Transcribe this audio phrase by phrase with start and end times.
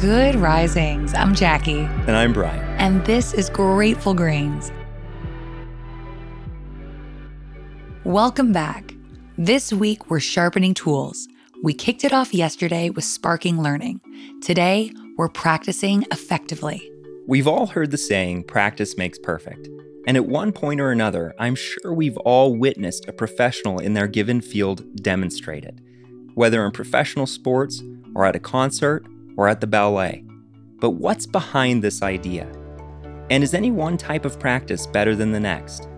[0.00, 1.14] Good risings.
[1.14, 1.82] I'm Jackie.
[1.82, 2.58] And I'm Brian.
[2.78, 4.72] And this is Grateful Grains.
[8.02, 8.92] Welcome back.
[9.38, 11.28] This week, we're sharpening tools.
[11.62, 14.00] We kicked it off yesterday with sparking learning.
[14.42, 16.90] Today, we're practicing effectively.
[17.28, 19.68] We've all heard the saying, practice makes perfect.
[20.08, 24.08] And at one point or another, I'm sure we've all witnessed a professional in their
[24.08, 25.78] given field demonstrate it,
[26.34, 27.80] whether in professional sports,
[28.14, 29.06] or at a concert,
[29.36, 30.24] or at the ballet.
[30.80, 32.46] But what's behind this idea?
[33.30, 35.88] And is any one type of practice better than the next?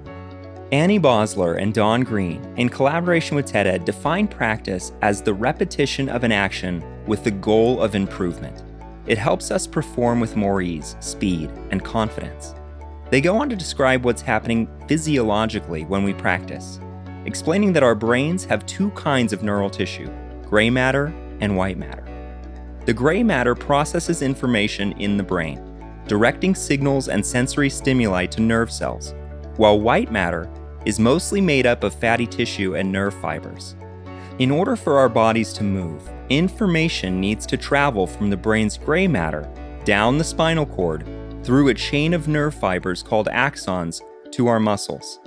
[0.72, 6.08] Annie Bosler and Don Greene, in collaboration with TED Ed, define practice as the repetition
[6.08, 8.64] of an action with the goal of improvement.
[9.06, 12.54] It helps us perform with more ease, speed, and confidence.
[13.10, 16.80] They go on to describe what's happening physiologically when we practice,
[17.24, 20.10] explaining that our brains have two kinds of neural tissue
[20.48, 22.05] gray matter and white matter.
[22.86, 25.60] The gray matter processes information in the brain,
[26.06, 29.12] directing signals and sensory stimuli to nerve cells,
[29.56, 30.48] while white matter
[30.84, 33.74] is mostly made up of fatty tissue and nerve fibers.
[34.38, 39.08] In order for our bodies to move, information needs to travel from the brain's gray
[39.08, 39.50] matter
[39.84, 41.04] down the spinal cord
[41.42, 45.18] through a chain of nerve fibers called axons to our muscles.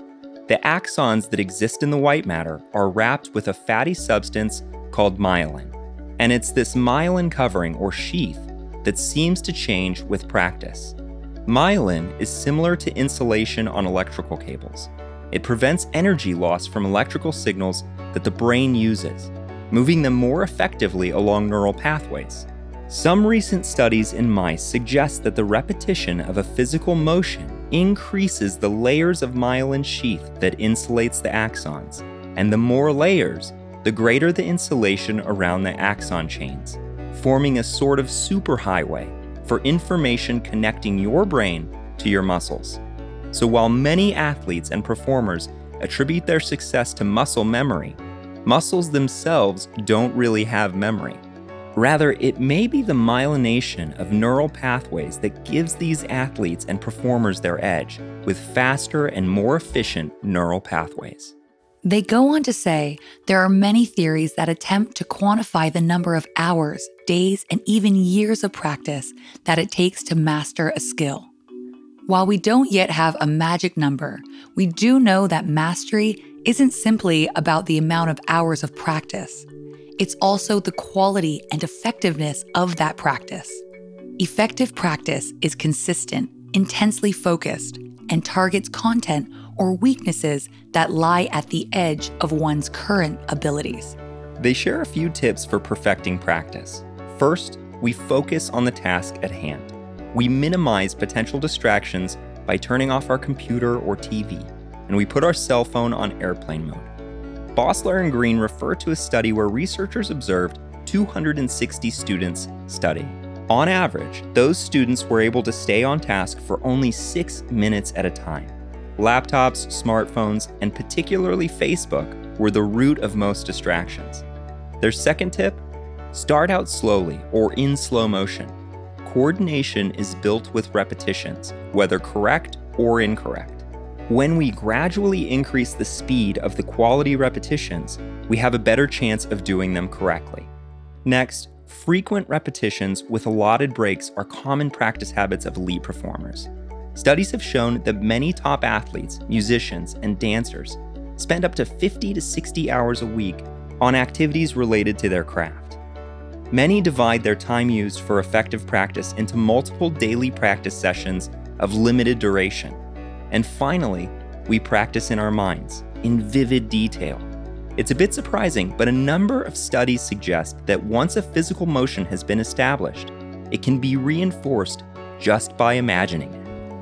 [0.47, 5.19] The axons that exist in the white matter are wrapped with a fatty substance called
[5.19, 5.68] myelin.
[6.19, 8.39] And it's this myelin covering or sheath
[8.83, 10.95] that seems to change with practice.
[11.47, 14.89] Myelin is similar to insulation on electrical cables.
[15.31, 17.83] It prevents energy loss from electrical signals
[18.13, 19.31] that the brain uses,
[19.71, 22.45] moving them more effectively along neural pathways.
[22.87, 28.69] Some recent studies in mice suggest that the repetition of a physical motion increases the
[28.69, 32.01] layers of myelin sheath that insulates the axons,
[32.35, 33.53] and the more layers,
[33.83, 36.77] the greater the insulation around the axon chains,
[37.21, 39.07] forming a sort of superhighway
[39.47, 42.79] for information connecting your brain to your muscles.
[43.31, 45.49] So while many athletes and performers
[45.81, 47.95] attribute their success to muscle memory,
[48.45, 51.17] muscles themselves don't really have memory.
[51.75, 57.39] Rather, it may be the myelination of neural pathways that gives these athletes and performers
[57.39, 61.35] their edge with faster and more efficient neural pathways.
[61.83, 62.97] They go on to say
[63.27, 67.95] there are many theories that attempt to quantify the number of hours, days, and even
[67.95, 69.13] years of practice
[69.45, 71.25] that it takes to master a skill.
[72.07, 74.19] While we don't yet have a magic number,
[74.55, 79.45] we do know that mastery isn't simply about the amount of hours of practice.
[79.99, 83.51] It's also the quality and effectiveness of that practice.
[84.17, 87.77] Effective practice is consistent, intensely focused,
[88.09, 93.95] and targets content or weaknesses that lie at the edge of one's current abilities.
[94.39, 96.83] They share a few tips for perfecting practice.
[97.17, 99.73] First, we focus on the task at hand.
[100.15, 102.17] We minimize potential distractions
[102.47, 104.41] by turning off our computer or TV,
[104.87, 107.55] and we put our cell phone on airplane mode.
[107.55, 113.07] Bosler and Greene refer to a study where researchers observed 260 students study.
[113.49, 118.05] On average, those students were able to stay on task for only six minutes at
[118.05, 118.47] a time.
[118.99, 124.25] Laptops, smartphones, and particularly Facebook were the root of most distractions.
[124.81, 125.57] Their second tip
[126.11, 128.51] start out slowly or in slow motion.
[129.13, 133.63] Coordination is built with repetitions, whether correct or incorrect.
[134.09, 139.23] When we gradually increase the speed of the quality repetitions, we have a better chance
[139.23, 140.45] of doing them correctly.
[141.05, 146.49] Next, frequent repetitions with allotted breaks are common practice habits of elite performers.
[146.99, 150.77] Studies have shown that many top athletes, musicians, and dancers
[151.15, 153.37] spend up to 50 to 60 hours a week
[153.79, 155.77] on activities related to their craft.
[156.51, 161.29] Many divide their time used for effective practice into multiple daily practice sessions
[161.59, 162.75] of limited duration
[163.31, 164.09] and finally,
[164.49, 167.17] we practice in our minds, in vivid detail.
[167.77, 172.03] It's a bit surprising, but a number of studies suggest that once a physical motion
[172.07, 173.13] has been established,
[173.51, 174.83] it can be reinforced
[175.17, 176.38] just by imagining it.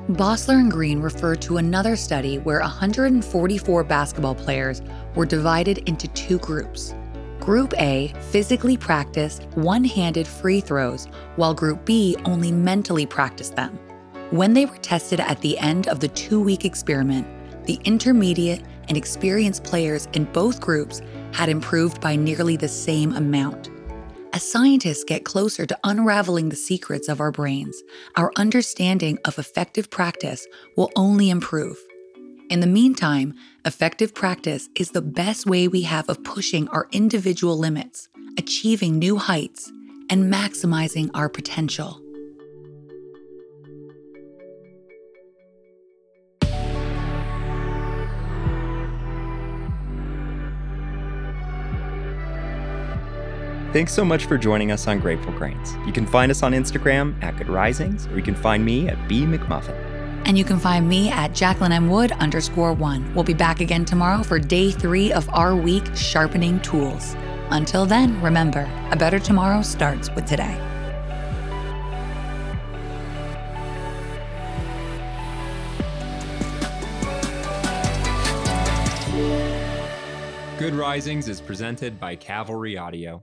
[0.08, 4.80] Bosler and Greene refer to another study where 144 basketball players
[5.14, 6.94] were divided into two groups.
[7.40, 11.04] Group A physically practiced one handed free throws,
[11.36, 13.78] while Group B only mentally practiced them.
[14.30, 17.26] When they were tested at the end of the two week experiment,
[17.66, 21.02] the intermediate and experienced players in both groups
[21.32, 23.68] had improved by nearly the same amount.
[24.32, 27.82] As scientists get closer to unraveling the secrets of our brains,
[28.16, 30.46] our understanding of effective practice
[30.76, 31.78] will only improve.
[32.50, 33.34] In the meantime,
[33.64, 39.16] effective practice is the best way we have of pushing our individual limits, achieving new
[39.16, 39.72] heights,
[40.10, 42.00] and maximizing our potential.
[53.78, 55.76] Thanks so much for joining us on Grateful Grains.
[55.86, 59.06] You can find us on Instagram at Good Risings, or you can find me at
[59.06, 59.72] B McMuffin.
[60.24, 61.88] And you can find me at Jacqueline M.
[61.88, 63.14] Wood underscore one.
[63.14, 67.14] We'll be back again tomorrow for day three of our week sharpening tools.
[67.50, 70.58] Until then, remember, a better tomorrow starts with today.
[80.58, 83.22] Good Risings is presented by Cavalry Audio.